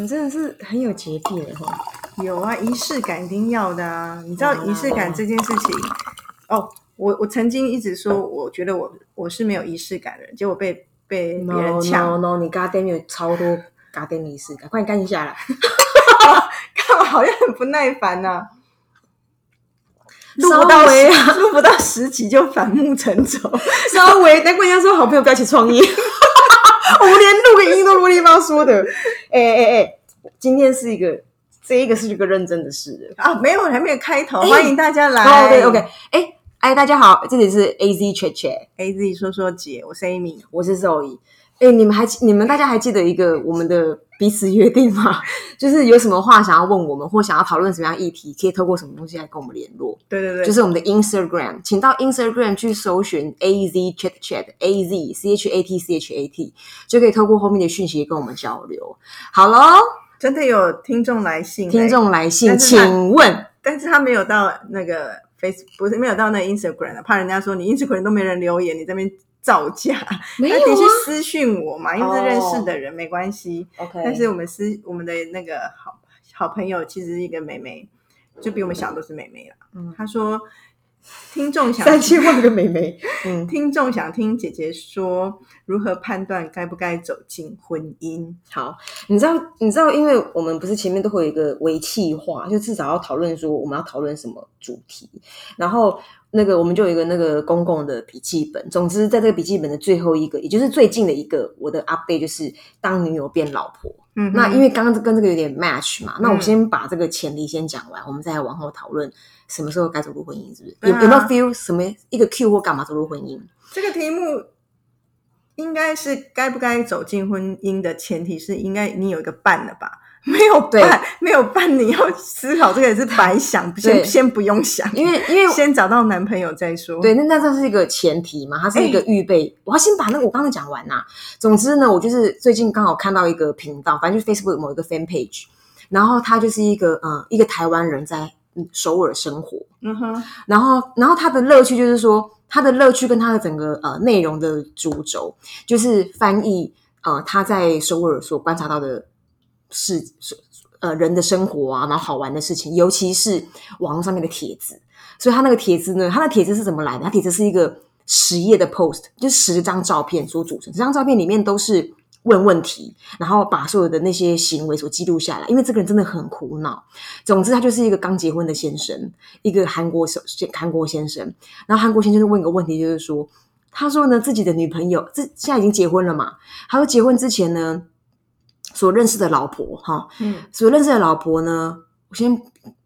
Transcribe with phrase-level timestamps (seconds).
[0.00, 1.76] 你真的是很有洁癖的哈。
[2.22, 4.20] 有啊，仪式感一定要的啊！
[4.26, 5.70] 你知道仪式感这件事情，
[6.48, 13.46] 哦，我我曾经一直说，我觉得我我是没有仪式感的人，结果被被别人抢 no no，你 goddamn 有超多
[13.94, 15.36] goddamn 仪式感，快点干一下啦！
[16.74, 18.42] 干嘛好像很不耐烦呐、
[20.36, 23.48] 录不到录不到十集就反目成仇。
[23.94, 25.80] 稍微，难怪人家说好朋友不要一起创意，
[27.00, 28.84] 我们连录个音都啰里吧嗦的。
[29.30, 29.94] 哎哎哎，
[30.38, 31.20] 今天是一个，
[31.64, 33.14] 这一个是一个认真的事。
[33.16, 35.22] 啊，没有，还没有开头，欢迎大家来。
[35.24, 35.78] 哦，对，OK，
[36.10, 40.40] 哎哎，大家好，这里是 AZ Chat Chat，，A Z 说说姐，我是 Amy。
[40.50, 41.18] 我是 Zoe。
[41.60, 45.20] 哎，你们还你们大家还记得一个我们的彼此约定吗？
[45.56, 49.96] 就是有什么话想要问我们，或想要讨论什么样议题，可以透过什么东西来跟我们联络。
[50.08, 56.14] 对对对，就是我们的 Instagram，请到 Instagram 去搜寻 A Z Chat Chat A Z C H A T C H
[56.14, 56.52] A T，
[56.86, 58.96] 就可以透过后面的讯息跟我们交流。
[59.32, 59.58] 好喽，
[60.18, 69.08] 真的有听众来信，听，众来信，请问但是他没有到那个 Face，不是没有到那个 Instagram 的，怕人家说你 Instagram 都没人留言，你这边
[69.48, 69.96] 造假，
[70.38, 73.66] 没有那你去啊私讯我嘛，因为是认识的人、没关系。
[73.78, 75.98] ？OK，但是我们私我们的那个好
[76.34, 77.88] 好朋友其实是一个妹妹，
[78.42, 79.56] 就比我们小都是妹妹啦。
[79.74, 80.38] 嗯她说
[81.32, 88.34] 听众想三千万个美眉，嗯，听众想听姐姐说如何判断该不该走进婚姻。
[88.50, 95.08] 好，你知道，你知道，因为我们不是前面都会有一个微气化，就至少要讨论说我们要讨论什么主题，
[95.56, 95.98] 然后
[96.30, 98.68] 那个我们就有一个那个公共的笔记本。
[98.68, 103.94] 总之，在这个笔记本的最后一个，也就是最近的一个我的 update 就是当女友变老婆。
[104.20, 109.12] 嗯，那因为刚刚跟这个有点 match 嘛，那我嗯先把这个前提先讲完，我们再往后讨论
[109.46, 110.76] 什么时候该走入婚姻，是不是？
[110.82, 113.40] 有没有 feel 什么一个 Q 或干嘛走入婚姻？
[113.70, 114.42] 这个题目
[115.54, 120.00] 应该是该不该走进婚姻的前提是，应该你有一个伴了吧？
[120.28, 127.00] 没有对伴，没有办，你要思考这个也是白想，先先不用想，因为因为先找到男朋友再说。
[127.00, 129.56] 对，那那这是一个前提嘛，它是一个预备。
[129.64, 131.02] 我要先把那个我刚才讲完呐、
[131.38, 135.44] 总之呢，我就是最近刚好看到一个频道，反正就是 Facebook 某一个 fan page，
[135.88, 145.34] 然后他就是一个呃一个台湾人在嗯首尔生活，嗯哼，然后然后他的乐趣就是说，他的乐趣跟他的整个呃内容的主轴
[145.64, 146.70] 就是翻译
[147.04, 149.04] 呃他在首尔所观察到的
[149.70, 150.04] 是
[150.80, 153.44] 呃人的生活啊，然后好玩的事情，尤其是
[153.80, 154.80] 网络上面的帖子。
[155.18, 157.04] 所以他那个帖子呢，他的帖子是怎么来的？
[157.04, 160.72] 他帖子是一个十页的 post，就十张照片所组成。
[160.72, 161.92] 这张照片里面都是
[162.22, 165.46] 问问题，然后把所有的那些行为所记录下来。
[165.48, 166.84] 因为这个人真的很苦恼。
[167.24, 169.10] 总之，他就是一个刚结婚的先生，
[169.42, 170.20] 一个韩国首
[170.52, 171.34] 韩国先生。
[171.66, 173.28] 然后韩国先生就问一个问题，就是说，
[173.72, 176.34] 他说呢，自己的女朋友，这现在已经结婚了嘛？
[176.68, 177.82] 他说结婚之前呢，
[178.78, 181.76] 所认识的老婆，哈，嗯，所认识的老婆呢，
[182.10, 182.32] 我先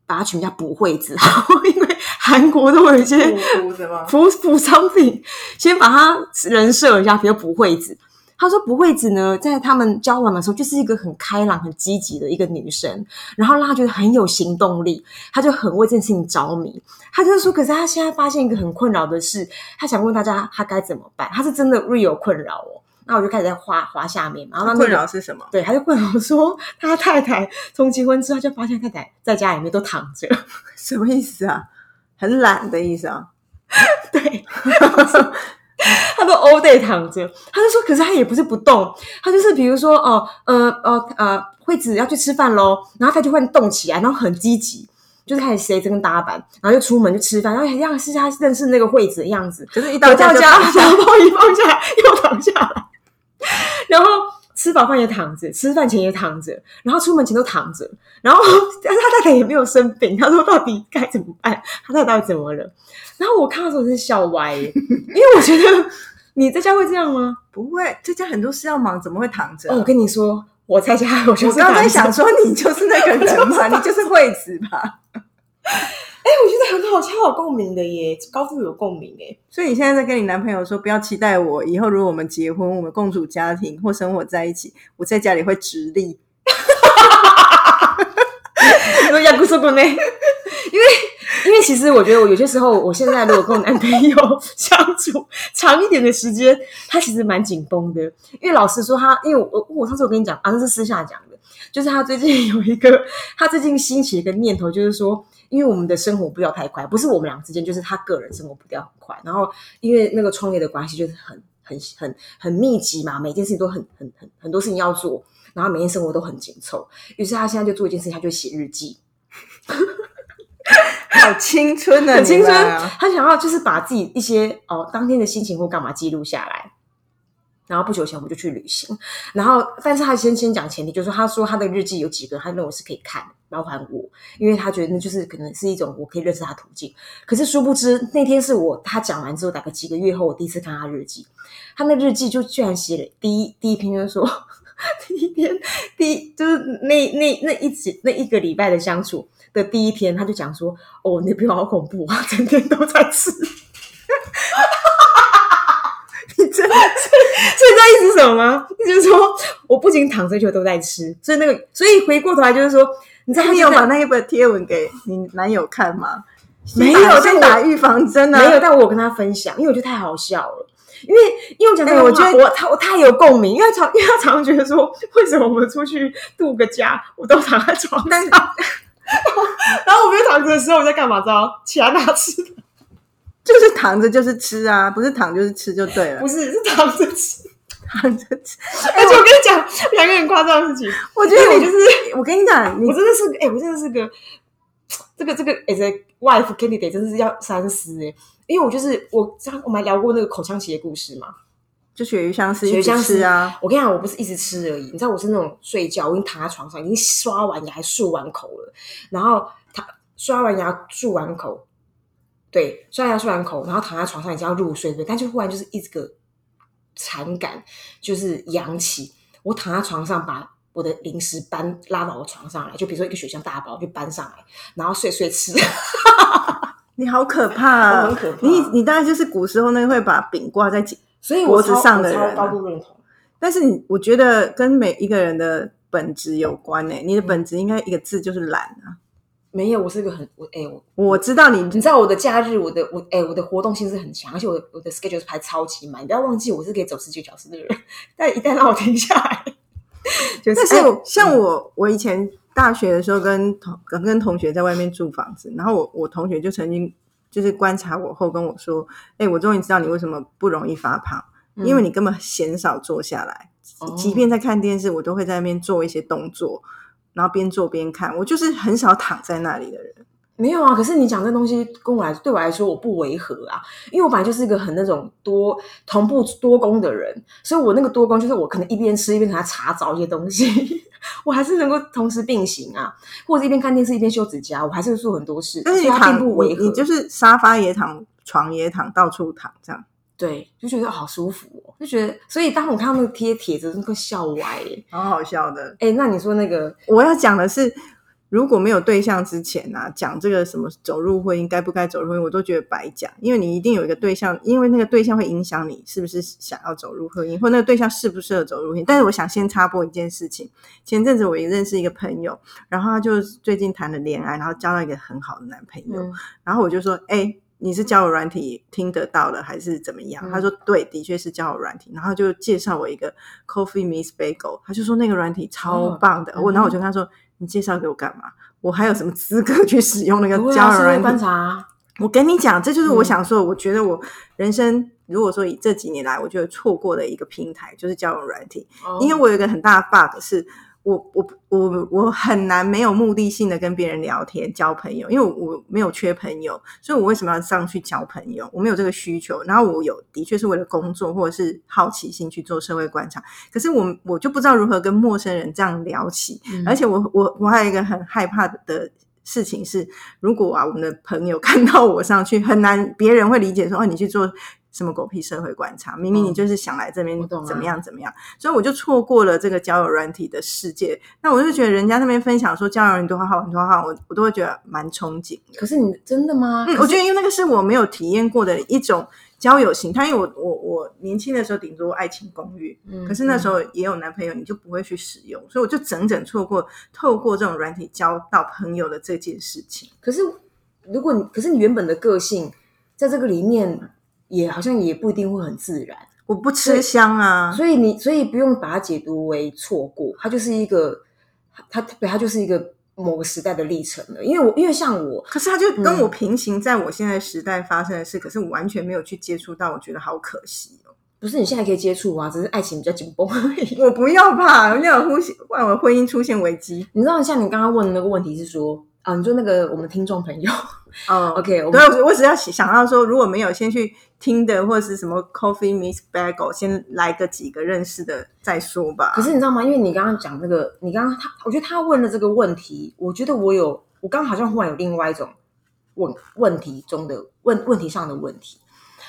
[0.07, 1.15] 把她取名叫不惠子，
[1.75, 4.03] 因为韩国都有一些什么？
[4.09, 5.23] 补补 something，
[5.59, 7.99] 先把她人设一下，比如不惠子。
[8.39, 16.83] 他说不惠子呢，在他们交往的时候，就是一个很开朗、很积极的一个女生，然后让他觉得很有行动力，他就很为这件事情着迷。
[17.13, 19.47] 他就是说，可是他现在发现一个很困扰的事，
[19.79, 21.29] 他想问大家他该怎么办？
[21.33, 22.82] 他是真的 real 困扰哦。
[23.07, 25.47] 那我就开始在划划下面嘛，然后那个困扰是什么？
[25.51, 30.29] 对，他就困扰说，他太太从结婚之后，他就发现太太在家里面都躺着。
[30.77, 31.63] 什么意思啊？
[32.19, 33.25] 很懒的意思啊？
[34.13, 34.45] 对，
[36.17, 37.27] 他都 all day 躺着。
[37.53, 44.89] 他就说，可是他也不是不动，他就是比如说，哦，呃，呃，呃，惠子要去吃饭喽，然后他就会动起来，然后很积极。
[45.25, 52.85] 就是开始谁这跟搭板，然后就出门就吃饭，然后一样是他认识那个惠子的样子，就是一到家就到家，躺下然后包一放下来又躺下来，
[53.89, 54.07] 然后
[54.55, 57.91] 吃饱饭也躺着，吃饭前也躺着，然后出门前都躺着，
[58.23, 58.43] 然后
[58.83, 61.63] 但是他太太也没有生病，他说到底该怎么办？
[61.87, 62.73] 他太太到底怎么了？
[63.19, 65.91] 然后我看到的时候真是笑歪，因为我觉得
[66.35, 67.37] 你在家会这样吗？
[67.51, 69.75] 不会，在家很多事要忙，怎么会躺着啊？
[69.75, 75.01] 哦，我跟你说，我在家 我就是我刚刚在想说，你就是那个人嘛，你就是惠子吧？
[76.23, 79.37] 哎，我觉得很好，超有共鸣的耶，高度有共鸣哎。
[79.51, 86.19] 所以你现在在跟你男朋友说，不要期待我以后如果我们结婚，我们共组家庭或生活在一起，我在家里会直立。
[89.03, 89.83] 你说亚古索古呢？
[90.73, 90.85] 因为
[91.45, 94.17] 因为其实我觉得我有些时候，我现在如果跟我男朋友
[94.57, 96.59] 相处长一点的时间，
[96.89, 98.01] 他其实蛮紧绷的。
[98.41, 101.37] 因为老实说他，因为我我上次我跟你讲啊，那是私下讲的，
[101.73, 103.03] 就是他最近有一个，
[103.37, 109.15] 他最近兴起一个念头，就是说，因为我们的生活步调太快，不是我们俩之间，就是他个人生活步调很快。
[109.23, 109.47] 然后
[109.81, 115.23] 因为那个创业的关系，就是很很很很密集嘛，每件事情都很很很很多事情要做，
[115.53, 116.89] 然后每天生活都很紧凑。
[117.19, 118.97] 于是他现在就做一件事情，他就写日记，
[121.21, 122.51] 好青春啊， 很青春。
[122.99, 126.73] 他想要就是把自己一些哦当天的心情或干嘛记录下来。
[127.67, 128.97] 然后不久前我们就去旅行，
[129.33, 134.05] 然后但是他先先讲前提，就是他说他的日记有几个他认为是可以看，包含我，
[134.39, 136.93] 因为他觉得那就是可能是一种我可以认识他途径。
[137.25, 141.27] 可是殊不知那天是我他讲完之后，大概几个月后，我第一次看他日记，
[141.77, 144.29] 他那日记就居然写了第一第一篇就是说
[145.07, 145.57] 第一篇
[145.97, 153.31] 第一就是那那那一集那一个礼拜的相处的第一篇，他就讲说哦，你朋友好恐怖啊， 整天都在吃。
[157.57, 158.67] 所以你知道意思是什么吗？
[158.79, 159.35] 意思就是说
[159.67, 162.89] 我不仅躺着就都在吃，所以那个，所以回过头来就是说，
[163.25, 166.25] 你知道你有把那一本贴文给你男友看吗？
[166.77, 168.39] 没有先打预防针啊。
[168.39, 170.69] 没有，但我有跟他分享，因为我觉得太好笑了。
[171.03, 171.21] 因为
[171.59, 178.23] 因为我讲这个话，哎我觉得我他我太有共鸣，因为他常因为他常常觉得说，为什么我们出去度个假，我都躺在床上，但
[179.85, 181.21] 然后我没有躺着的时候我在干嘛？
[181.21, 181.61] 知道？
[181.65, 182.51] 起来拿吃的，
[183.45, 186.29] 就是躺着就是吃啊，不是躺就是吃就对了不。
[186.29, 187.43] 是是躺着吃。
[188.01, 188.57] 躺着吃，
[188.97, 191.77] 而且我跟你讲两个很夸张的事情，我觉得你就是
[192.17, 194.11] 我跟你讲，你我真的是哎、我真的是个
[195.15, 198.15] 这个这个 as a wife candidate 真的是要三思哎、
[198.47, 201.29] 因为我就是我上我们还聊过那个口腔期的故事嘛。
[201.95, 208.73] 就鳕鱼香丝一直鳕鱼香丝啊，我跟你讲，我不是一直吃而已，你知道我是那种睡觉，我已经躺在床上，已经刷完牙还漱完口了，
[209.11, 209.87] 然后他
[210.17, 211.67] 刷完牙漱完口，
[212.53, 216.09] 对，刷牙漱完口，然后躺在床上已经要入睡对，但就忽然就是一个
[216.95, 217.65] 馋感，
[218.01, 219.13] 就是扬起，
[219.43, 220.49] 我躺在床上把。
[220.75, 224.43] 我的零食搬拉到我床上来，就比如说一个雪箱大包就搬上来，
[224.75, 225.53] 然后睡睡吃。
[226.97, 232.97] 你好可怕很可怕你你大概就是古时候那个会把饼挂在颈，所以我脖子上的人啊高度认同。
[233.39, 238.97] 但是你我觉得跟每一个人的本质有关呢、你的本质应该一个字就是懒啊。
[239.53, 246.03] 没有，我是一个很我哎、我我知道你你知道我的假日，我的我哎、我的活动性是很强，而且我的我的 schedule 是排超级满。
[246.03, 247.69] 你不要忘记，我是可以走十几个小时的人，
[248.17, 249.45] 但一旦让我停下来，
[250.43, 256.93] 就是但是像我，我以前大学的时候跟同跟跟同学在外面住房子，然后我我同学就曾经
[257.31, 258.87] 就是观察我后跟我说
[259.19, 261.23] ：“哎、我终于知道你为什么不容易发胖，
[261.57, 263.51] 因为你根本鲜少坐下来，
[263.81, 266.63] 哦即便在看电视，我都会在那边做一些动作，
[267.15, 269.95] 然后边做边看，我就是很少躺在那里的人。
[270.37, 270.75] 没有啊。
[270.75, 273.61] 可是你讲这东西跟我来对我来说，我不违和啊，
[273.91, 275.57] 因为我本来就是一个很那种多
[275.87, 277.15] 同步多工的人，
[277.45, 280.83] 所以我那个多工就是我可能一边吃一边给他查找一些东西，
[281.25, 282.93] 我还是能够同时并行啊，
[283.27, 289.85] 或者一边看电视一边修指甲，我还是会做很多事，但是你并不违和，就是沙发也躺，床也躺，到处躺这样。
[290.23, 294.85] 对，就觉得好舒服哦，就觉得，所以当我看到那个贴帖子，都会笑歪耶。
[294.89, 295.75] 好好笑的。
[295.81, 297.75] 哎，那你说那个，我要讲的是，
[298.29, 308.85] 如果没有对象之前啊，讲这个什么走入婚姻该不该走入婚姻，我都觉得白讲，因为你一定有一个对象，因为那个对象会影响你是不是想要走入婚姻，或那个对象适不适合走入婚姻。
[308.87, 310.49] 但是我想先插播一件事情，
[310.85, 312.39] 前阵子我也认识一个朋友，
[312.69, 316.13] 然后他就最近谈了恋爱，然后交到一个很好的男朋友，嗯
[316.45, 320.23] 然后我就说，哎、你是交友软体听得到的还是怎么样？
[320.27, 321.93] 嗯他说对，的确是交友软体。
[321.95, 323.15] 然后就介绍我一个
[323.47, 326.33] Coffee Miss Bagel，他就说那个软体超棒的。
[326.33, 328.25] 哦我然后我就跟他说，你介绍给我干嘛？
[328.61, 331.17] 我还有什么资格去使用那个交友软体观？
[331.19, 331.69] 察啊，
[332.01, 333.45] 我跟你讲，这就是我嗯想说的。
[333.45, 334.01] 我觉得我
[334.37, 338.67] 人生如果说以这几年来，我觉得错过的一个平台就是交友软体。
[338.85, 340.45] 哦因为我有一个很大的 bug 是，
[340.83, 348.49] 我我我我很难没有目的性的跟别人聊天交朋友，因为我我没有缺朋友，所以我为什么要上去交朋友？
[348.53, 349.43] 我没有这个需求。
[349.45, 353.23] 然后我有的确是为了工作或者是好奇心去做社会观察，
[353.53, 358.91] 可是我我就不知道如何跟陌生人这样聊起，嗯而且我我我还有一个很害怕的。
[359.25, 364.29] 事情是，如果啊，我们的朋友 看到我上去，很难别人会理解说，哦，你去做
[364.73, 365.97] 什么狗屁社会观察？
[365.97, 371.01] 明明你嗯就是想来这边怎么样怎么样，所以我就错过了这个交友软体的世界。
[371.23, 375.39] 那我就觉得人家那边分享说交友软体多好很多好，我我都会觉得蛮憧憬。
[375.57, 376.65] 可是你真的吗？
[376.67, 379.07] 嗯，我觉得因为那个是我没有体验过的一种
[379.39, 389.91] 交友形态，因为我我我年轻的时候顶多爱情公寓，嗯可是那时候也有男朋友，你就不会去使用，所以我就整整错过透过这种软体交到朋友的这件事情。
[390.01, 390.23] 可是
[390.85, 392.51] 如果你，可是你原本的个性
[392.97, 393.91] 在这个里面
[394.33, 400.99] 也好像也不一定会很自然，我不吃香啊，所以你所以不用把它解读为错过，它就是一个
[401.69, 404.25] 它对它就是一个某个时代的历程了。
[404.25, 410.97] 因为我因为像我，可是它就跟嗯我平行，在我现在时代发生的事，可是我完全没有去接触到，我觉得好可惜哦。
[411.21, 413.81] 不是你现在可以接触啊，只是爱情比较紧绷而已。
[413.83, 416.87] 我不要怕，那种呼吸万我婚姻出现危机。
[416.95, 420.51] 你知道，像你刚刚问的那个问题是说，啊，你说那个我们听众朋友
[421.09, 429.13] 哦，OK，我我我只要想到说，如果没有先去听的或者是什么 Coffee Miss Bagel，先来个几个认识的再说吧。
[429.17, 429.63] 可是你知道吗？
[429.65, 435.29] 因为你刚刚讲那个，你刚刚他，我觉得他问的这个问题，我觉得我有，我刚刚好像忽然有另外一种
[435.95, 438.59] 问问题中的问问题上的问题。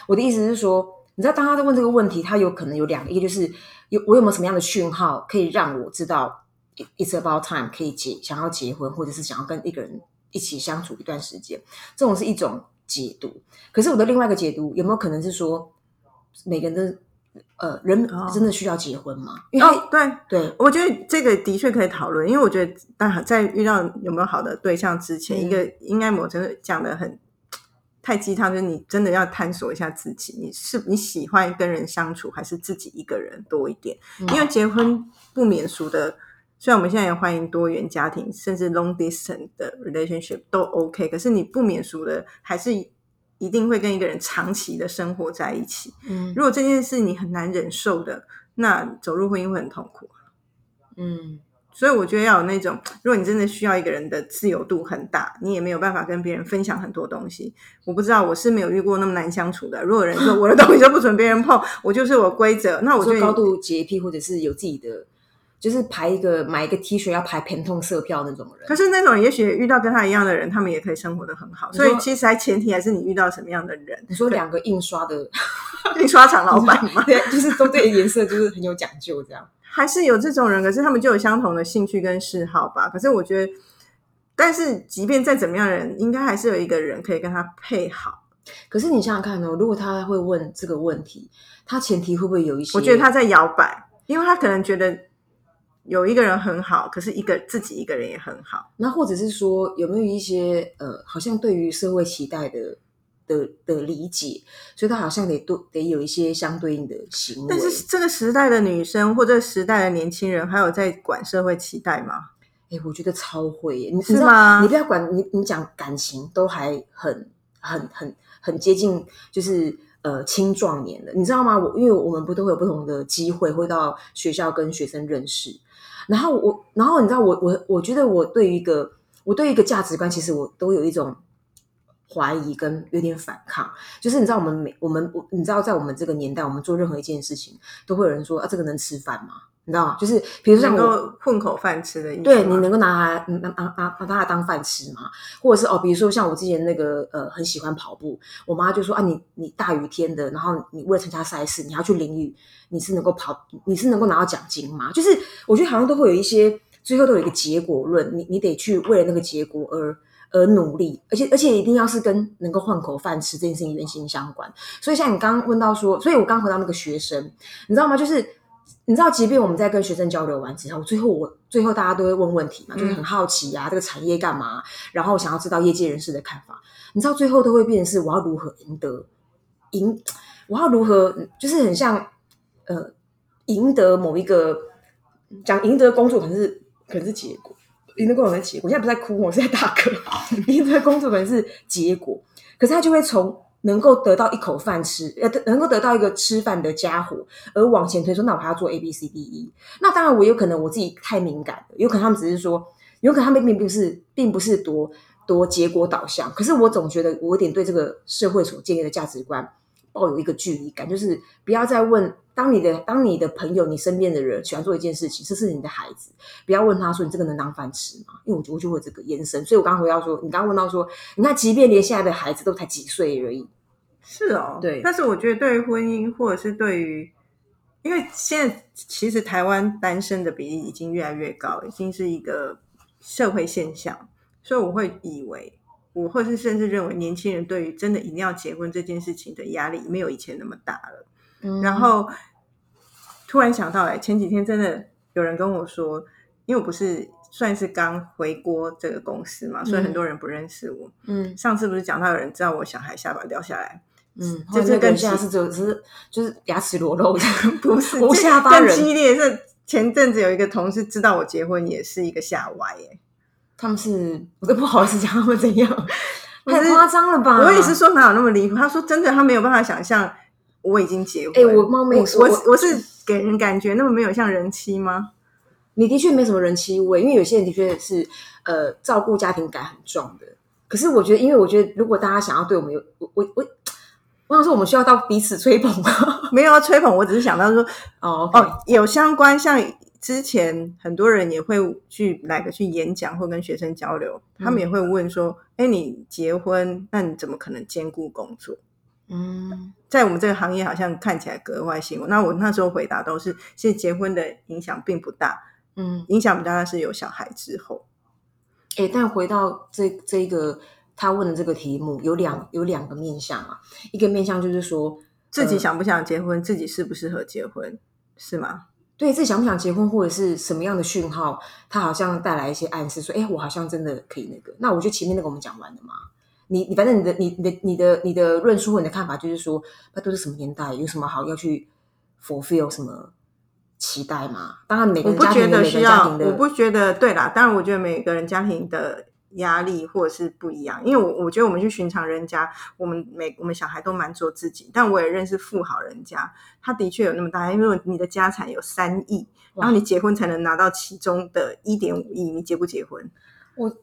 [0.07, 3.51] 我的意思是说，你知道，当他在问这个问题，他有可能有两个，一个就是
[3.89, 6.42] 有我有没有什么样的讯号可以让我知道
[6.97, 10.01] it's about time 可以结想要结婚，或者是想要跟一个人
[10.31, 11.59] 一起相处一段时间，
[11.95, 13.41] 这种是一种解读。
[13.71, 15.71] 可是我的另外一个解读，有没有可能是说，
[16.45, 16.97] 每个人的
[17.57, 19.35] 呃人哦真的需要结婚吗？
[19.51, 27.19] 因为哦，对，对，我觉得这个的确可以讨论，因为我觉得，当然在遇到有没有好的对象之前，嗯一个应该某程度讲的很
[28.01, 33.97] 太鸡汤，就是你真的要探索一下自己，你是你喜欢跟人相处，还是自己一个人多一点？
[34.19, 35.03] 嗯因为结婚
[35.33, 36.15] 不免俗的，
[36.63, 42.71] 虽然我们现在也欢迎多元家庭，甚至 long distance 的 relationship 都 OK，可是你不免俗的还是
[43.37, 45.93] 一定会跟一个人长期的生活在一起。
[46.07, 48.23] 嗯如果这件事你很难忍受的，
[48.55, 50.07] 那走入婚姻会很痛苦。
[50.95, 51.41] 嗯
[51.73, 57.53] 所以我觉得要有那种，如果你真的需要一个人的自由度很大，你也没有办法跟别人分享很多东西。
[57.83, 59.83] 我不知道，我是没有遇过那么难相处的。
[59.83, 65.05] 如果有人说我的东西都不准别人碰，我就是我规则，那我觉得高度洁癖，或者是有自己的，
[65.63, 68.67] 就是排一个买一个 T 恤要排偏痛色票那种人。
[68.67, 71.71] 可是那种也许遇到跟他一样的人，他们也可以生活的很好。
[71.71, 73.97] 所以其实还前提还是你遇到什么样的人。
[74.09, 75.25] 你说两个印刷的
[76.01, 79.47] 印刷厂老板嘛， 对，就是都对颜色就是很有讲究，这样。
[79.63, 82.89] 还是有这种人，可是他们就有相同的兴趣跟嗜好吧。
[82.89, 83.53] 可是我觉得，
[84.35, 88.25] 但是即便再怎么样的人，应该还是有一个人可以跟他配好。
[88.67, 91.31] 可是你想想看哦，如果他会问这个问题，
[91.65, 92.77] 他前提会不会有一些？
[92.77, 94.99] 我觉得他在摇摆，因为他可能觉得
[95.83, 98.71] 有一个人很好，可是一个自己一个人也很好。
[98.77, 102.77] 那或者是说有没有一些呃，好像对于社会期待的
[103.27, 104.41] 的的理解，
[104.75, 107.47] 所以他好像得多得有一些相对应的行为。
[107.49, 112.29] 但是这个时代的女生或者时代的年轻人，还有在管社会期待吗？
[112.71, 113.91] 哎，我觉得超会耶！
[113.93, 121.55] 你是你知道吗你不要管你，你讲感情都还很很很很接近，就是呃青壮年的，你知道吗？
[121.55, 125.51] 我因为我们不都会有不同的机会，会到学校跟学生认识，
[126.07, 128.91] 然后我，然后你知道我我我觉得我对于一个
[129.23, 131.15] 我对一个价值观，其实我都有一种
[132.13, 133.69] 怀疑跟有点反抗，
[134.01, 137.57] 就是你知道我们每我们我你知道在我们这个年代，我们做任何一件事情，
[137.87, 139.33] 都会有人说啊这个能吃饭吗？
[139.65, 139.97] 你知道吗？
[139.99, 140.97] 就是比如说像能我。
[140.97, 142.23] 够混口饭吃的意思。
[142.23, 145.09] 对你能够拿它拿拿拿拿它当饭吃吗？
[145.41, 152.35] 或者是哦，比如说像我之前那个呃很喜欢跑步，我妈就说啊，你你大雨天的，然后你为了参加赛事，你要去淋雨，
[152.69, 154.91] 你是能够跑，你是能够拿到奖金吗？
[154.91, 155.17] 就是
[155.47, 159.97] 我觉得好像都会有一些最后都有一个结果论，你你得去为了那个结果而
[160.31, 164.51] 而努力，而且而且一定要是跟能够换口饭吃这件事情原型相关。
[164.81, 167.23] 所以像你刚刚问到说，所以我刚回到那个学生，
[167.69, 167.95] 你知道吗？
[167.95, 168.25] 就是
[168.85, 174.61] 你知道，即便我们在跟学生交流完之后，最后我最后大家都会问问题嘛，就是很好奇啊，这个产业干嘛？
[174.91, 176.61] 然后想要知道业界人士的看法。
[176.93, 179.05] 你知道，最后都会变成是我要如何赢得
[179.71, 180.01] 赢，
[180.47, 182.05] 我要如何就是很像
[182.65, 182.91] 呃
[183.45, 184.57] 赢得某一个
[185.45, 187.55] 讲赢得工作可能是可能是结果，
[187.95, 188.67] 赢得工作是结果。
[188.67, 190.51] 我现在不是在哭，我是在大嗝。
[190.51, 192.21] 赢得工作可能是结果，
[192.59, 197.17] 可是他就会从能够得到一口饭吃，呃，能够得到一个吃饭的家伙，
[197.53, 199.51] 而往前推说，那我还要做 A B C D E。
[199.81, 202.65] 那当然，我有可能我自己太敏感了，有可能他们只是说，
[203.01, 204.89] 有可能他们并不是，并不是多
[205.25, 206.31] 多结果导向。
[206.31, 209.49] 可是我总觉得我有点对这个社会所建立的价值观
[209.93, 216.11] 抱有一个距离感，就是不要再问，当你的当你的朋友、你身边的人喜欢做一件事情，这是你的孩子，
[216.45, 218.15] 不要问他说你这个能当饭吃吗？
[218.25, 219.45] 因为我就我就会这个延伸。
[219.45, 220.85] 所以我刚刚回到说，你刚刚问到说，
[221.15, 223.47] 你看，即便连现在的孩子都才几岁而已，
[224.01, 227.09] 是哦，对但是我觉得对于婚姻，或者是对于，
[227.83, 232.57] 因为现在其实台湾单身的比例已经越来越高，已经是一个
[232.99, 234.09] 社会现象，
[234.41, 235.53] 所以我会以为，
[235.93, 241.05] 我或是甚至认为，年轻人对于真的一定要结婚这件事情的压力没有以前那么大了。
[241.43, 242.09] 嗯然后
[243.27, 246.03] 突然想到、哎，前几天真的有人跟我说，
[246.45, 250.91] 因为我不是算是刚回国这个公司嘛，所以嗯很多人不认识我。
[251.07, 253.83] 嗯上次不是讲到有人知道我小孩下巴掉下来，
[254.15, 257.23] 嗯，就是跟现在是只有只是就是牙齿裸露的，
[257.61, 262.99] 不是我这更下巴人激烈是前阵子有一个同事知道我结婚，也是一个吓歪耶。
[263.57, 265.69] 他们是 我都不好意思讲他们怎样，
[266.45, 267.37] 太夸张了吧？
[267.39, 268.55] 我也是说哪有那么离谱？
[268.55, 270.11] 他说真的，他没有办法想象
[270.61, 271.33] 我已经结婚。
[271.35, 275.11] 哎我冒昧我说我我我是给人感觉那么没有像人妻吗？
[275.75, 278.07] 你的确没什么人妻味，因为有些人的确是
[278.43, 280.27] 呃照顾家庭感很重的。
[280.67, 283.45] 可是我觉得，因为我觉得，如果大家想要对我们有我我我，
[284.27, 285.89] 我想说，我们需要到彼此吹捧吗？
[286.31, 287.63] 没有要吹捧，我只是想到说，
[288.01, 289.59] 哦哦，有相关，像
[290.03, 291.55] 之前很多人也会
[291.87, 298.57] 去来个去演讲或跟学生交流，他们也会问说，哎、你结婚，那你怎么可能兼顾工作？
[299.07, 302.05] 嗯，在我们这个行业，好像看起来格外辛苦。
[302.07, 305.41] 那我那时候回答都是，其实结婚的影响并不大，
[305.77, 307.85] 嗯，影响比较大是有小孩之后。
[308.75, 310.59] 哎，但回到这这个
[310.97, 313.61] 他问的这个题目，有两有两个面向啊，
[313.93, 314.99] 一个面向就是说
[315.31, 317.79] 自己想不想结婚，自己适不适合结婚，
[318.17, 318.65] 是吗？
[318.97, 324.55] 对自己想不想结婚，或者是什么样的讯号，他好像带来一些暗示，说，哎，我好像真的可以那个。
[324.59, 325.93] 那我觉得前面那个我们讲完了嘛。
[326.47, 329.61] 你你反正你的你你的你的你的论述或你的看法就是说，
[329.93, 331.67] 那都是什么年代，有什么好要去
[332.23, 333.11] fulfill 什么
[333.79, 334.57] 期待嘛？
[334.67, 337.29] 当然每个人家庭有每个得需要，人家庭的，我不觉得对啦。
[337.29, 353.09] 当然，我觉得每个人家庭的压力或者是不一样，因为我我觉得我们去寻常人家，我们每我们小孩都蛮做自己，但我也认识富豪人家，他的确有那么大，因为你的家产有三亿，然后你结婚才能拿到其中的一点五亿，你结不结婚？
[353.55, 353.69] 我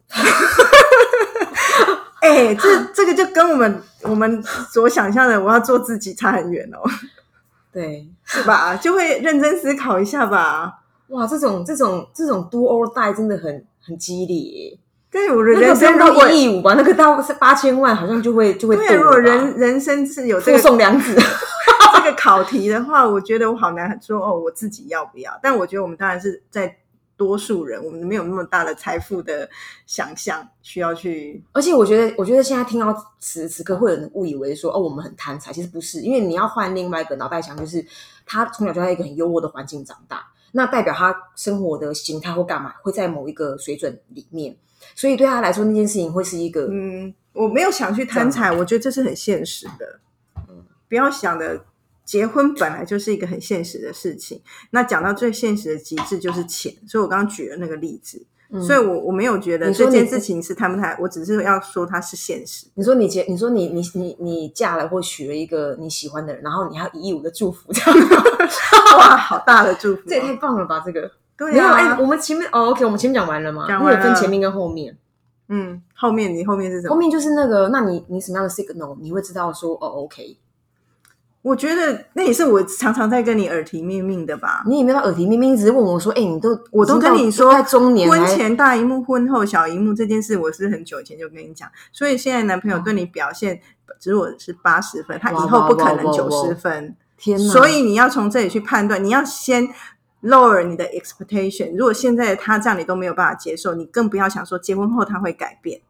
[2.21, 6.79] 哎、这这个就跟我们我们所想象的我要做自己差很远哦，
[7.73, 8.77] 对是吧？
[8.77, 10.83] 就会认真思考一下吧。
[11.09, 14.79] 哇，这种这种这种 do or die 真的很很激烈耶。
[15.13, 21.15] 但是我的那个人生如果一亿五吧，那个到是八千万，好像就会 就会对如果人人生是有这个送良子，
[21.95, 25.39] 这个考题的话，我觉得我好难说哦，我自己要不要？
[25.43, 26.77] 但我觉得我们当然是在
[27.17, 29.47] 多数人，我们没有那么大的财富的
[29.87, 37.85] 想象，需要去而且我觉得，我觉得现在听到此时此刻，会有人误以为说，哦，我们很贪财，其实不是，因为你要换另外一个脑袋想，就是
[38.25, 44.57] 他从小就在一个很优渥的环境长大，那代表他生活的形态或干嘛会在某一个水准里面，
[44.95, 50.01] 所以对他来说，那件事情会是一个，嗯，我没有想去贪财，我觉得这是很现实的。
[50.49, 51.65] 嗯不要想的，
[52.05, 54.43] 结婚本来就是一个很现实的事情。
[54.71, 58.27] 那讲到最现实的极致就是钱，所以我刚刚举了那个例子。
[58.53, 62.67] 嗯所以我我没有觉得这件事情是贪不贪，我只是要说它是现实。
[62.75, 68.09] 你说你结，你说你你你你嫁了或娶了一个你喜欢的人，然后你还要一亿五的祝福，这样
[68.99, 70.83] 哇，好大的祝福、这也太棒了吧？
[70.85, 71.09] 这个
[71.41, 73.65] 对没有哎、啊，我们前面哦，OK，我们前面讲完了吗？
[73.67, 74.95] 讲完了因为有分前面跟后面。
[75.49, 76.95] 嗯，后面你后面是什么？
[76.95, 80.37] 后面就是那个，那你你什么样的 signal 你会知道说哦，OK，
[81.41, 84.63] 我觉得那也是我常常在跟你耳提面命的吧。
[84.67, 91.67] 你也没有耳提面命，一直问我说，哎、你都我都跟你说在中年婚前大荧幕，婚后小荧幕这件事，我是很久以前就跟你讲。
[91.91, 93.61] 所以现在男朋友对你表现，
[93.99, 96.95] 只我是八十分，他以后不可能九十分。
[97.17, 97.53] 天哪！
[97.53, 99.69] 所以你要从这里去判断，你要先
[100.23, 101.77] lower 你的 expectation。
[101.77, 105.81] 如果现在他这样你都没有办法接受，你更不要想说结婚后他会改变。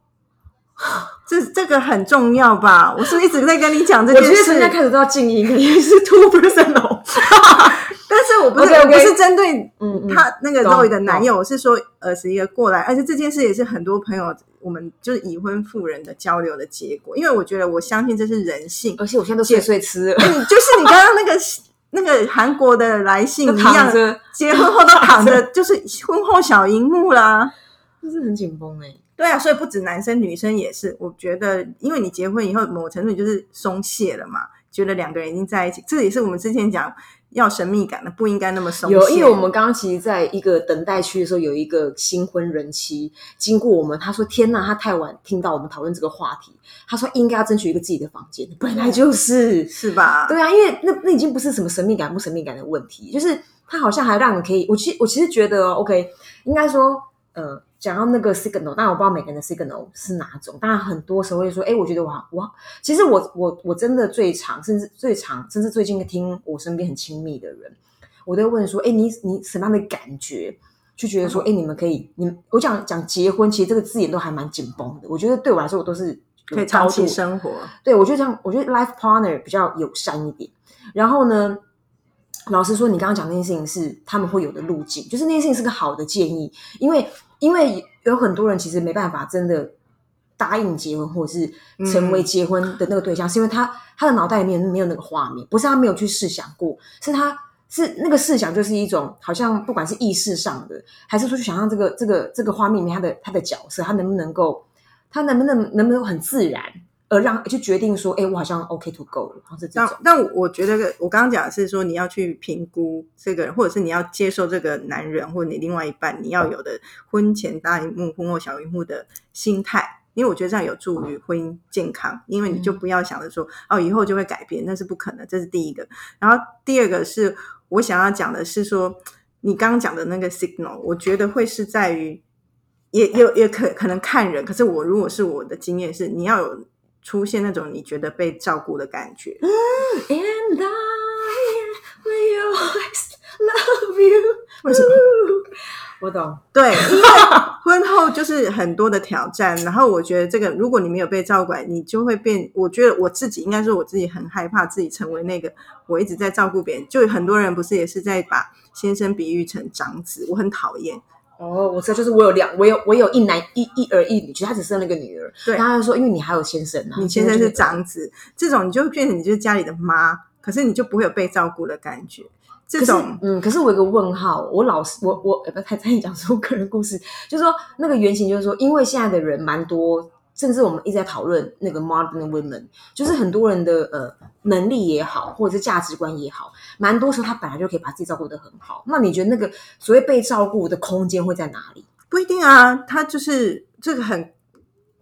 [1.29, 2.95] 这这个很重要吧？
[2.97, 4.61] 我是不是一直在跟你讲这件事我觉得现。
[4.61, 7.01] 在开始都要静音，因为是 two personal。
[8.09, 21.39] 但是我不是我不是针对嗯嗯，他那个懂 Zoe 的男懂友，我是说呃是一个过来，而且这件事也是很多朋友我们就是已婚妇人的交流的结果，因为我觉得我相信这是人性，而且我现在都碎碎吃了，你就是你刚刚那个
[21.91, 23.93] 那个韩国的来信一样，
[24.33, 25.75] 结婚后都躺着， 就是
[26.07, 27.53] 婚后小荧幕啦。
[28.03, 28.95] 就是很紧绷哎。
[29.17, 34.41] 对啊，所以不止男生女生也是，我觉得因为你结婚以后，某程度你就是松懈了嘛，
[34.71, 36.93] 觉得两个人已经在一起，这也是我们之前讲
[37.31, 38.97] 要神秘感的，不应该那么松懈。
[38.97, 46.53] 有，因为我们刚刚其实在一个等待区的时候，有一个新婚人妻经过我们，他说：“天呐，他太晚听到我们讨论这个话题，
[46.89, 50.27] 他说应该要争取一个自己的房间。”本来就是， 是吧？
[50.29, 56.09] 对啊，因为那那已经不是什么神秘感不神秘感的问题，就是他好像还让你可以，我其实我其实觉得哦 OK，
[56.45, 57.01] 应该说，
[57.35, 62.49] 呃，讲到那个 signal，但我不知道每个人的 signal 是哪种，当然很多时候会说，哎，我觉得我好我
[62.83, 67.75] 其实我我我真的最常，甚至最常，甚至最近听我身边很亲密的人，
[68.25, 70.57] 我都会问说，哎，你你什么样的感觉？
[70.95, 75.09] 就觉得说，哎，你们可以，你们我讲讲结婚，其实这个字眼都还蛮紧绷的。
[75.09, 76.13] 我觉得对我来说，我都是
[76.47, 77.51] 可以长高度期生活。
[77.83, 80.51] 对，我觉得这样，我觉得 life partner 比较友善一点。
[80.93, 81.57] 然后呢，
[82.49, 87.07] 老实说，你刚刚讲那件事情是他们会有的路径，就是那件事情是个好的建议，因为
[87.41, 89.69] 因为有很多人其实没办法真的
[90.37, 91.53] 答应结婚，或者是
[91.93, 97.37] 成为结婚的那个对象，是因为他他的脑袋里面没有那个画面，不是他没有去试想过，是他。
[97.73, 100.75] 是那个试想，就是一种好像不管是意识上的，
[101.07, 104.67] 还是说去想象这个这个这个画面里面他的他的角色，他能不能够，
[105.09, 106.61] 他能不能能不能很自然，
[107.11, 109.99] 而让就决定说，哎，我好像 OK to go 了，然后是这但种。
[110.05, 119.99] 但我觉得我刚刚讲的是说，你要去评估这个人，或者是你要接受这个男人或者你另外一半，你要有的婚前大荧幕、婚后小荧幕的心态。
[120.15, 125.87] 因为我觉得这样有助于婚姻健康，因为你就不要想着说、哦以后就会改变，那是不可能，这是第一个。
[126.19, 127.35] 然后第二个是
[127.69, 128.93] 我想要讲的是说，
[129.43, 132.21] 你刚刚讲的那个 signal，我觉得会是在于，
[132.91, 136.67] 也也也可可能看人，可是我如果是我的经验是，你要有
[137.03, 139.39] 出现那种你觉得被照顾的感觉
[140.09, 140.69] ，And I
[142.05, 144.23] will always love you。
[144.65, 144.89] 为什么？
[146.01, 147.03] 我懂，对，因为
[147.63, 152.51] 婚后就是很多的挑战，然后我觉得这个，如果你没有被照顾，你就会变。
[152.55, 155.53] 我觉得我自己应该说，我自己很害怕自己成为那个
[155.87, 156.87] 我一直在照顾别人。
[156.89, 161.01] 就很多人不是也是在把先生比喻成长子，我很讨厌。
[161.41, 165.33] 哦，我知道，就是我有两，我有我有一男一一儿一女，其实他只生了个女儿。
[165.47, 172.23] 对然后他就说，因为你还有先生啊，你先生是长子，这种你就变成你就是家里的妈，可是你就不会有被照顾的感觉。
[172.69, 180.09] 这种嗯，可是我有个问号，我老是我我呃不太在意讲说个人故事，就是说那个原型就是说，因为现在的人蛮多，
[180.41, 184.11] 甚至我们一直在讨论那个 modern women，就是很多人的呃
[184.45, 188.83] 能力也好，或者是价值观也好，蛮多时候他本来就可以把自己照顾得很好。
[188.87, 191.85] 那你觉得那个所谓被照顾的空间会在哪里？
[192.09, 194.33] 不一定啊，他就是这个很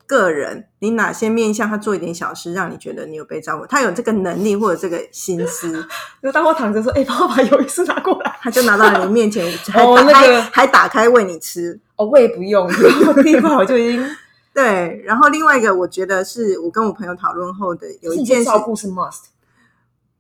[0.06, 5.86] 个人，你哪些面向他做一点小事，让你觉得你有被照顾，他有这个能力或者这个心思，
[6.20, 8.36] 就当我躺着说，哎、帮我把鱿鱼丝拿过来。
[8.42, 11.78] 他就拿到你面前，还 哦打那个还还打开喂你吃。
[11.96, 12.66] 哦，喂不用，
[13.06, 14.04] 我第一块我就已经
[14.54, 19.26] 对，然后另外一个，我觉得是我跟我朋友讨论后的有一件事，照顾是 must，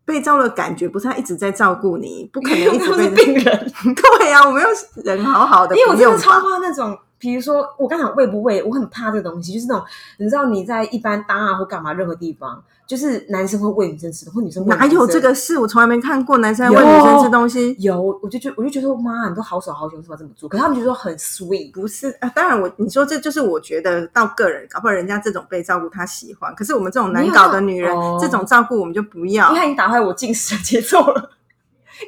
[0.04, 3.72] 被照的感觉不是他一直在照顾你，不可能一直又被是病人。
[4.20, 4.68] 对呀、我们有
[5.02, 9.84] 人好好的，因为我真的超吧怕那种，比如说我刚讲喂不喂，我很怕这个东西，就是那种
[10.18, 15.58] 你知道你在一般搭啊或干嘛任何地方，就是男生会喂女生吃的，或女生喂哪有这个事？
[15.58, 17.76] 我从来没看过男生在喂女生吃东西。
[17.78, 20.48] 有，我就觉我就觉得妈，你都好手好脚，为什么要这么做？
[20.48, 31.32] 可是他们就说很 sweet，不是啊，当然我你说这就是我觉得到个人，搞不好人家这种被照顾他喜欢，可是我们这种难搞的女人，这种照顾我们就不要你看，你打坏我进食的节奏了。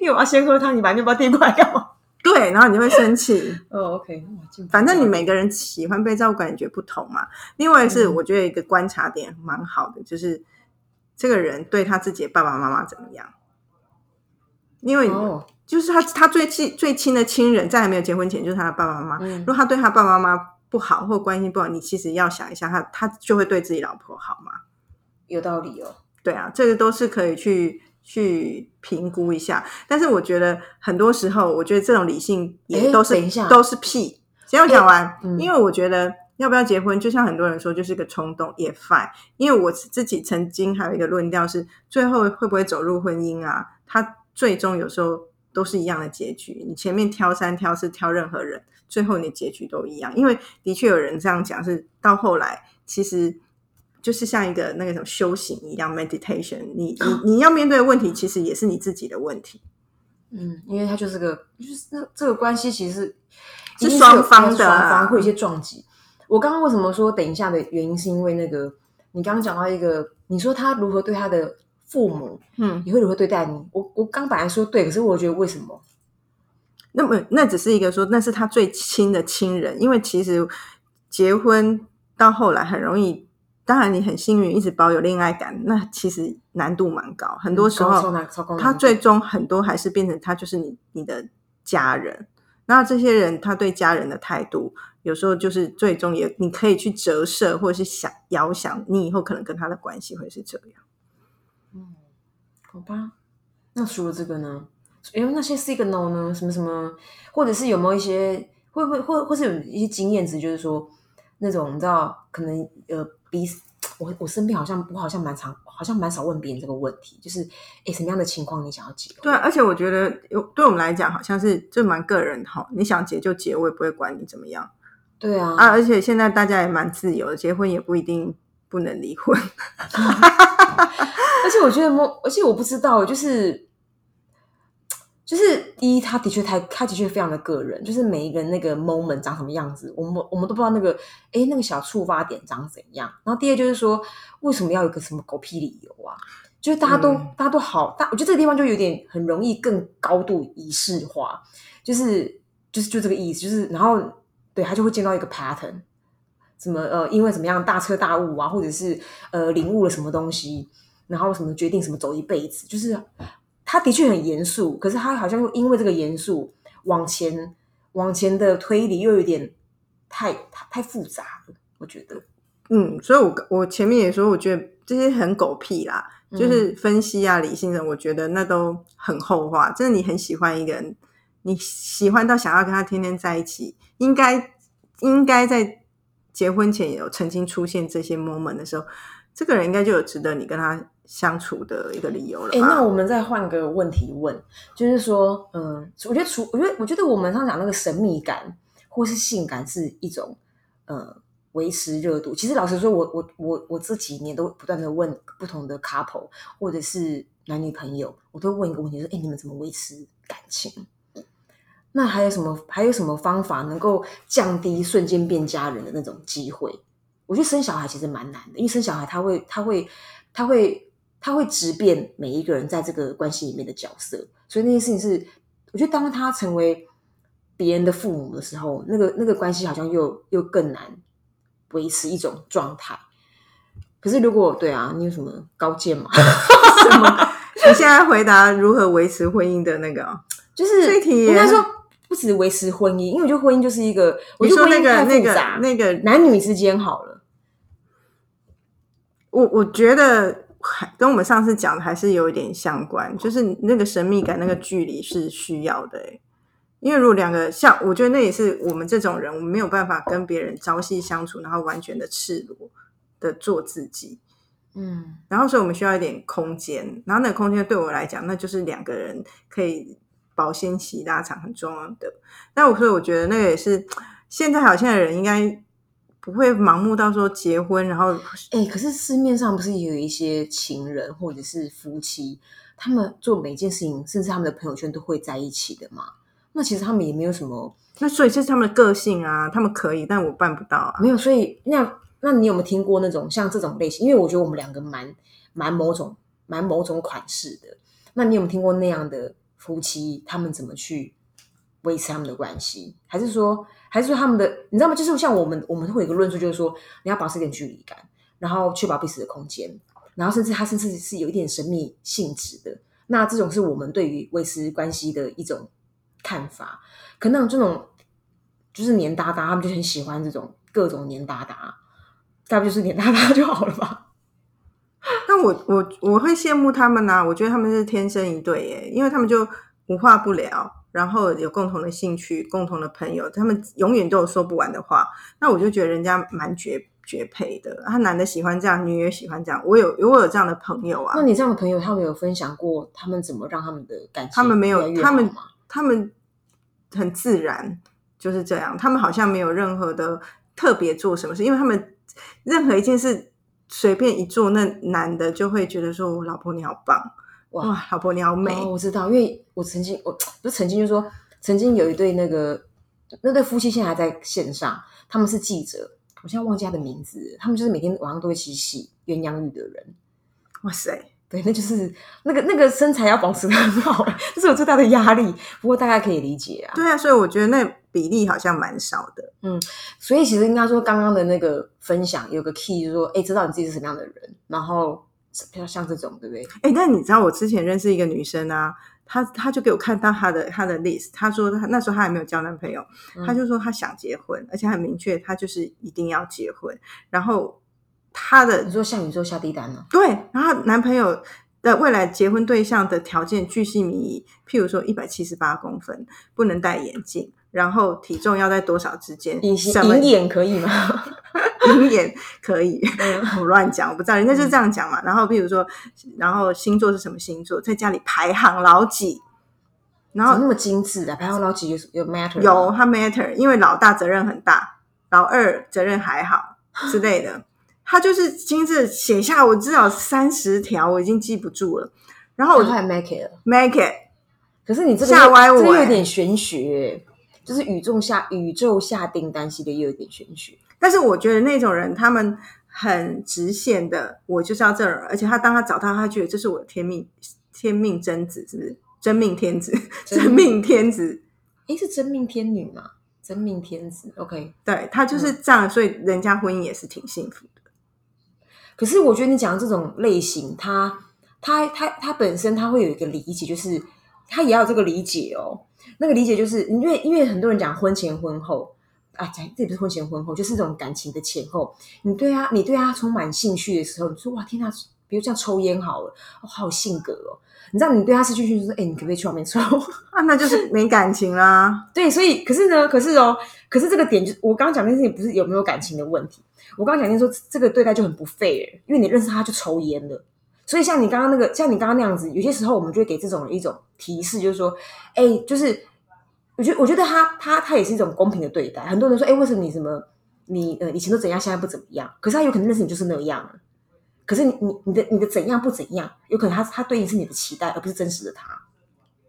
[0.01, 1.89] 因为我要先喝汤，你把面包递过来干嘛？
[2.25, 3.55] 对，然后你就会生气。
[3.71, 4.25] 哦，OK，
[4.71, 7.27] 反正你每个人喜欢被照顾感觉不同嘛。
[7.57, 10.41] 另外是嗯我觉得一个观察点蛮好的，就是
[11.21, 13.27] 这个人对他自己的爸爸妈妈怎么样。
[14.81, 19.19] 因为哦，就是他他最亲最亲的亲人，在还没有结婚前就是他的爸爸妈妈。
[19.21, 24.53] 嗯如果他对他爸爸妈妈不好或关系不好，你其实要想一下他，他就会对自己老婆好吗？
[25.27, 25.95] 有道理哦。
[26.23, 29.63] 对啊，这个都是可以去去评估一下。
[29.87, 33.15] 但是我觉得很多时候，我觉得这种理性也都是
[33.51, 34.23] 都是屁。
[34.47, 39.11] 先我讲完，嗯因为我觉得要不要结婚，就像很多人说，就是个冲动也 fine。
[39.37, 43.67] 因为我自己曾经还有一个论调是，最后会不会走入婚姻啊？
[43.87, 45.21] 他最终有时候
[45.53, 46.65] 都是一样的结局。
[46.67, 50.15] 你前面挑三挑四挑任何人，最后你的结局都一样。
[50.17, 53.41] 因为的确有人这样讲，是到后来其实。
[54.03, 56.97] 就是像一个那个什么修行一样，meditation 你。
[56.99, 59.61] 你你要面对的问题，其实也是你自己的问题。
[60.31, 63.17] 嗯，因为他就是个，就是那这个关系其实是
[63.81, 65.85] 一定双方的啊双方会有一些撞击。
[66.31, 68.73] 我刚刚为什么说等一下的原因，是因为那个
[69.11, 73.67] 你刚刚讲到一个，你说他如何对他的父母，嗯，你会如何对待你。
[73.73, 75.81] 我我刚本来说对，可是我觉得为什么？
[76.93, 80.47] 那么那只是一个说，那是他最亲的亲人，因为其实
[81.09, 81.85] 结婚
[82.17, 83.27] 到后来很容易。
[83.65, 87.27] 当然，你很幸运一直保有恋爱感，那其实难度蛮高。
[87.41, 88.13] 很多时候，
[88.57, 91.27] 他最终很多还是变成他就是你你的
[91.65, 92.29] 家人。
[92.71, 100.83] 那这些人他对家人的态度，有时候就是最终也你可以去折射，或者是想遥想你以后可能跟他的关系会是这样。
[101.75, 101.97] 嗯，
[102.63, 103.15] 好吧。
[103.73, 104.69] 那除了这个呢？
[105.15, 106.33] 因为那些 signal 呢？
[106.33, 106.95] 什么什么，
[107.33, 110.89] 或者是有没有一些会不会或或是有一些经验值，就是说
[111.39, 112.57] 那种你知道，可能
[112.87, 113.61] 呃，彼此
[114.01, 117.47] 我我身边好像我好像蛮常，好像蛮少问别人这个问题，就是
[117.85, 119.23] 诶什么样的情况你想要结婚？
[119.23, 124.69] 对啊，而且我觉得有对我们来讲，好像是就蛮个人哈，你想结就结，我也不会管你怎么样
[125.19, 125.69] 对啊，啊。
[125.69, 128.35] 而且现在大家也蛮自由的，结婚也不一定
[128.69, 129.39] 不能离婚。
[131.43, 131.89] 而且我觉得，
[132.25, 133.69] 而且我不知道，就是
[135.31, 140.91] 就是第一，他的确太，他的确非常的个人，就是每一个人那个 moment 长什么样子，我们我们都不知道那个
[141.31, 143.09] 哎那个小触发点长怎样。
[143.23, 144.03] 然后第二就是说，
[144.41, 146.17] 为什么要有个什么狗屁理由啊？
[146.61, 151.41] 就是大家都、嗯大家都好，大我觉得这个地方就有点很容易更高度仪式化，
[151.85, 152.41] 就是
[152.73, 154.03] 就是就这个意思，就是然后
[154.53, 155.81] 对他就会见到一个 pattern。
[156.59, 160.69] 什么呃，因为怎么样大彻大悟啊，或者是呃领悟了什么东西，
[161.07, 163.01] 然后什么决定什么走一辈子，就是
[163.73, 166.53] 他的确很严肃，可是他好像又因为这个严肃
[166.87, 167.55] 往前
[167.93, 169.49] 往前的推理又有点
[170.09, 172.21] 太太太复杂了，我觉得。
[172.71, 179.71] 嗯，所以我我前面也说，我觉得这些很狗屁啦，嗯就是分析啊、理性的，我觉得那都很后话。
[179.71, 180.97] 真的，你很喜欢一个人，
[181.43, 184.53] 你喜欢到想要跟他天天在一起，应该
[184.99, 185.79] 应该在
[186.33, 188.85] 结婚前也有曾经出现这些 moment 的时候，
[189.33, 192.53] 这个人应该就有值得你跟他相处的一个理由了？
[192.55, 194.41] 哎，那我们再换个问题问，
[194.77, 198.57] 就是说，嗯，我觉得除我觉得我觉得我们上讲那个神秘感
[198.89, 200.37] 或是性感是一种
[200.85, 201.17] 呃
[201.51, 202.33] 维持热度。
[202.33, 206.29] 其实老实说，我我我我这几年都不断的问不同的 couple
[206.61, 210.87] 或者是男女朋友，我都问一个问题，说哎，你们怎么维持感情？
[211.91, 216.73] 那还有什么还有什么方法能够降低瞬间变家人的那种机会？
[217.27, 219.89] 我觉得生小孩其实蛮难的，因为生小孩他会他会
[220.33, 220.89] 他会
[221.21, 225.27] 他会直变每一个人在这个关系里面的角色，所以那件事情是，
[225.73, 226.89] 我觉得当他成为
[227.57, 230.83] 别人的父母的时候，那个那个关系好像又又更难
[231.73, 232.99] 维持一种状态。
[234.01, 236.09] 可是如果对啊，你有什么高见吗？
[236.83, 237.29] 什么？
[237.69, 240.19] 你现在回答如何维持婚姻的那个哦，
[240.55, 241.63] 就是这题应该说
[242.09, 247.21] 不止维持婚姻，因为我觉得婚姻就是一个，我你说觉得婚姻太那个那个那个男女之间好了，
[249.29, 256.21] 我我觉得还跟我们上次讲的还是有一点相关，就是那个神秘感、那个距离是需要的、欸。
[256.81, 262.71] 因为如果两个像，我觉得那也是我们这种人，我们没有办法跟别人朝夕相处，然后完全的赤裸
[263.19, 264.19] 的做自己。
[264.75, 269.99] 嗯然后，所以我们需要一点空间，然后那个空间对我来讲，那就是两个人可以
[270.35, 272.11] 保鲜期拉长很重要的。
[272.55, 273.85] 但我所以我觉得那个也是
[274.29, 275.63] 现在好像的人应该
[276.21, 278.15] 不会盲目到说结婚，然后
[278.51, 282.39] 哎、可是市面上不是也有一些情人或者是夫妻，
[282.77, 286.05] 他们做每件事情，甚至他们的朋友圈都会在一起的嘛？
[286.53, 290.95] 那其实他们也没有什么那所以这是他们的个性啊，他们可以，但我办不到啊。
[291.01, 294.07] 没有，所以那那你有没有听过那种像这种类型？
[294.07, 295.15] 因为我觉得我们两个蛮
[295.53, 297.77] 蛮某种蛮某种款式的。
[298.15, 301.15] 那你有没有听过那样的夫妻，他们怎么去
[301.83, 302.97] 维持他们的关系？
[303.07, 304.95] 还是说，还是说他们的，你知道吗？
[304.95, 307.99] 就是像我们我们会有一个论述，就是说你要保持一点距离感，
[308.39, 309.79] 然后确保彼此的空间，
[310.15, 312.79] 然后甚至他甚至是有一点神秘性质的。
[313.07, 315.69] 那这种是我们对于维持关系的一种
[316.23, 316.81] 看法。
[317.19, 317.87] 可能这种
[318.73, 321.75] 就是黏哒哒，他们就很喜欢这种各种黏哒哒，
[322.47, 324.07] 该不就是黏哒哒就好了吧？
[325.27, 329.47] 那我我我会羡慕他们呐、我觉得他们是天生一对耶，因为他们就
[329.87, 335.09] 无话不聊，然后有共同的兴趣、共同的朋友，他们永远都有说不完的话。
[335.41, 339.63] 那我就觉得人家蛮绝绝配的，他男的喜欢这样，女也喜欢这样。
[339.65, 345.31] 我有我有这样的朋友啊那，你这样的朋友，他们有分享过他们怎么让他们的感情他们没有他们
[345.69, 346.13] 他们
[346.93, 347.81] 很自然
[348.19, 350.21] 就是这样，他们好像没有任何的
[350.55, 351.95] 特别做什么事，因为他们
[352.45, 353.33] 任何一件事
[353.69, 357.01] 随便一做，那男的就会觉得说：“我老婆你好棒，
[357.51, 358.53] 哇哇，老婆你好美。
[358.55, 361.05] 哦，我知道，因为我曾经我不是曾经就说，
[361.41, 362.61] 曾经有一对那个
[363.23, 365.91] 那对夫妻现在还在线上，他们是记者，
[366.23, 369.95] 我现在忘记他的名字，他们就是每天晚上都会一起洗鸳鸯浴的人。
[370.63, 375.35] 哇塞，对，那就是那个那个身材要保持的很好， 这是我最大的压力。
[375.61, 376.75] 不过大家可以理解啊。
[376.75, 379.33] 对啊，所以我觉得那比例好像蛮少的。
[379.43, 379.61] 嗯
[379.99, 384.15] 所以其实应该说，刚刚的那个分享有个 key，就是说，哎，知道你自己是什么样的人，
[384.47, 386.45] 然后像像这种，对不对？
[386.63, 388.75] 哎，但你知道我之前认识一个女生啊，
[389.07, 392.85] 她她就给我看到她的她的 list，她说她那时候她还没有交男朋友，
[393.17, 396.77] 嗯她就说她想结婚，而且很明确，她就是一定要结婚。
[397.11, 397.61] 然后
[398.13, 399.85] 她的你说像你说下订单呢？
[399.91, 401.23] 对，然后男朋友
[401.63, 410.69] 的未来结婚对象的条件巨细靡遗，譬如说一百七十八公分，不能戴眼镜，然后体重要在多少之间，隐形什么银眼可以吗？
[412.43, 415.03] 可以， 嗯我乱讲，我不知道，人家就这样讲嘛。
[415.03, 415.67] 然后譬如说，
[416.17, 419.21] 然后星座是什么星座，在家里排行老几，
[420.13, 421.17] 然后那么精致啊？
[421.17, 424.79] 排行老几有有 matter 有他 matter，因为老大责任很大，
[425.11, 426.57] 老二责任还好
[426.91, 427.45] 之类的。
[427.85, 431.93] 他就是精致写下，我至少三十条，我已经记不住了。
[432.37, 433.31] 然后我就然后还 make it 了。
[433.43, 433.93] make it，
[434.65, 437.05] 可是你这个吓歪我这个有欸点玄学，
[437.45, 440.57] 就是宇宙下宇宙下订单系列又有点玄学。
[440.81, 447.07] 但是我觉得那种人，他们很直线的，我就是要这种人，而且他当他找到，他觉得这是我的天命，
[447.53, 448.77] 天命真子，是不是？
[449.01, 449.73] 真命天子，
[450.05, 451.23] 真真命天子，
[451.69, 452.91] 诶，是真命天女吗？
[453.23, 454.53] 真命天子，OK。
[454.65, 457.63] 对他就是这样，所以人家婚姻也是挺幸福的。
[458.77, 460.99] 可是我觉得你讲的这种类型，他
[461.41, 463.83] 他他他本身他会有一个理解，就是
[464.29, 465.61] 他也要有这个理解哦。
[465.99, 468.75] 那个理解就是因为因为很多人讲婚前婚后
[469.21, 471.75] 啊，讲这也不是婚前婚后，就是这种感情的前后。
[472.03, 474.71] 你对他你对他充满兴趣的时候，你说哇天呐，
[475.07, 477.37] 比如像抽烟好了，哦好有性格哦。
[477.73, 479.61] 你知道你对他失去兴趣，说哎，你可不可以去外面抽？
[480.11, 481.89] 啊，那就是没感情啦。
[481.95, 483.37] 对，所以可是呢，可是哦，
[483.69, 486.43] 可是这个点就我刚刚讲的事情不是有没有感情的问题，
[486.77, 490.25] 我刚刚讲的说这个对待就很不 fair，因为你认识他就抽烟了，
[490.67, 494.75] 所以像你刚刚那个，像你刚刚那样子，有些时候我们就会给这种人一种提示，就是说，
[495.15, 495.81] 哎，就是
[496.61, 498.83] 我觉得我觉得他他他也是一种公平的对待。
[498.85, 500.07] 很多人说，哎，为什么你什么
[500.45, 502.13] 你呃以前都怎样，现在不怎么样？
[502.21, 503.51] 可是他有可能认识你就是那样。
[504.27, 508.61] 可是你你你的你的怎样不怎样，有可能他他对应是你的期待，而不是真实的他。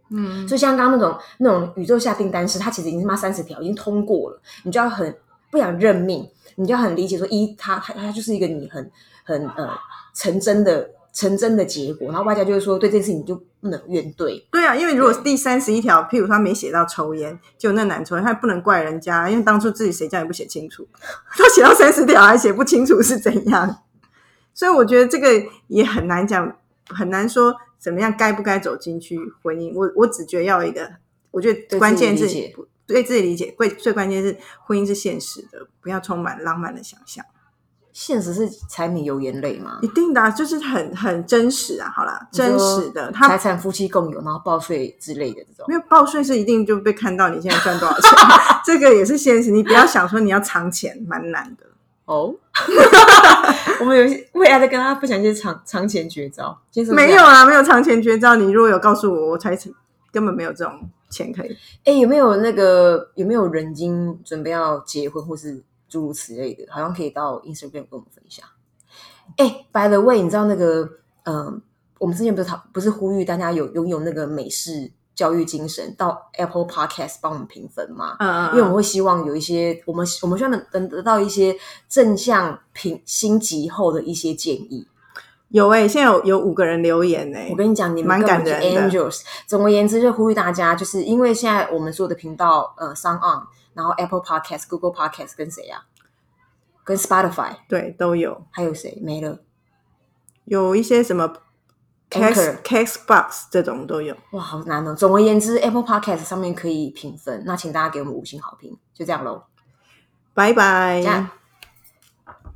[0.10, 5.16] 嗯，所以像刚刚那种那种宇宙下订单式，他其实已经他妈三十条已经通过了，你就要很
[5.50, 8.92] 不想认命，你就要很理解说，一他他他就是一个你很
[9.24, 9.70] 很呃
[10.14, 14.44] 成真的成真的结果，然后外加就是说对这件事情你就不能怨怼。
[14.52, 20.88] 对啊，因为如果第三十一条，譬如他没写到抽烟，就那男抽烟，他不能怪人家，因为当初自己谁叫也不写清楚，
[21.38, 23.84] 他写到三十条还写不清楚是怎样。
[24.54, 25.28] 所以我觉得这个
[25.68, 26.58] 也很难讲，
[26.90, 29.74] 很难说怎么样该不该走进去婚姻。
[29.76, 30.90] 我我只觉得要一个，
[31.32, 32.28] 我觉得关键是
[32.86, 37.26] 对自己理解，最最关键是婚姻是现实的，不要充满浪漫的想象。
[37.94, 39.80] 现实是柴米油盐类吗？
[39.82, 41.92] 一定的，就是很很真实啊。
[41.96, 45.66] 好啦，真实的，他财产夫妻共有，然后报税之类的这种。
[45.68, 48.12] 没有报税是一定就被看到你现在赚多少钱，
[48.66, 49.52] 这个也是现实。
[49.52, 51.66] 你不要想说你要藏钱，蛮难的。
[52.06, 52.34] 哦，
[53.80, 56.60] 我们有未来再跟大家分享一些藏藏钱绝招。
[56.94, 58.36] 没有啊，没有藏钱绝招。
[58.36, 59.58] 你如果有告诉我，我才
[60.12, 60.74] 根本没有这种
[61.10, 61.56] 钱可以。
[61.86, 66.66] 哎，有没有那个有没有人已经准备要结婚或是诸如此类的？
[66.72, 68.44] 好像可以到 Instagram 跟我们分享。
[69.38, 70.90] 哎，By the way，你知道那个
[71.26, 71.62] 嗯，
[72.00, 74.94] 我们之前不是讨不是呼吁大家有拥有那个美式。
[75.14, 78.16] 教育精神到 Apple Podcast 帮我们评分嘛？
[78.20, 81.56] 嗯嗯，因为我们会希望有一些我们我们希望能能得到一些
[81.88, 84.88] 正向评星级后的一些建议。
[85.50, 88.90] 有哎，现在有有五个人留言哎，我跟你讲，你们蛮感人的。
[88.90, 95.86] Angels，总而言之，就呼吁大家，就是因为现在我们所有的频道，呃，Sound On，然后 Apple Podcast、Google Podcast 跟谁啊？
[96.84, 99.40] 跟 Spotify 对都有，还有谁没了？
[100.46, 101.32] 有一些什么
[102.10, 104.96] ？Cast Castbox 这种都有哇，好难哦。
[104.96, 109.44] 总而言之，Apple Podcast 上面可以评分，那请大家给我们五星好评，就这样喽，
[110.34, 111.41] 拜拜。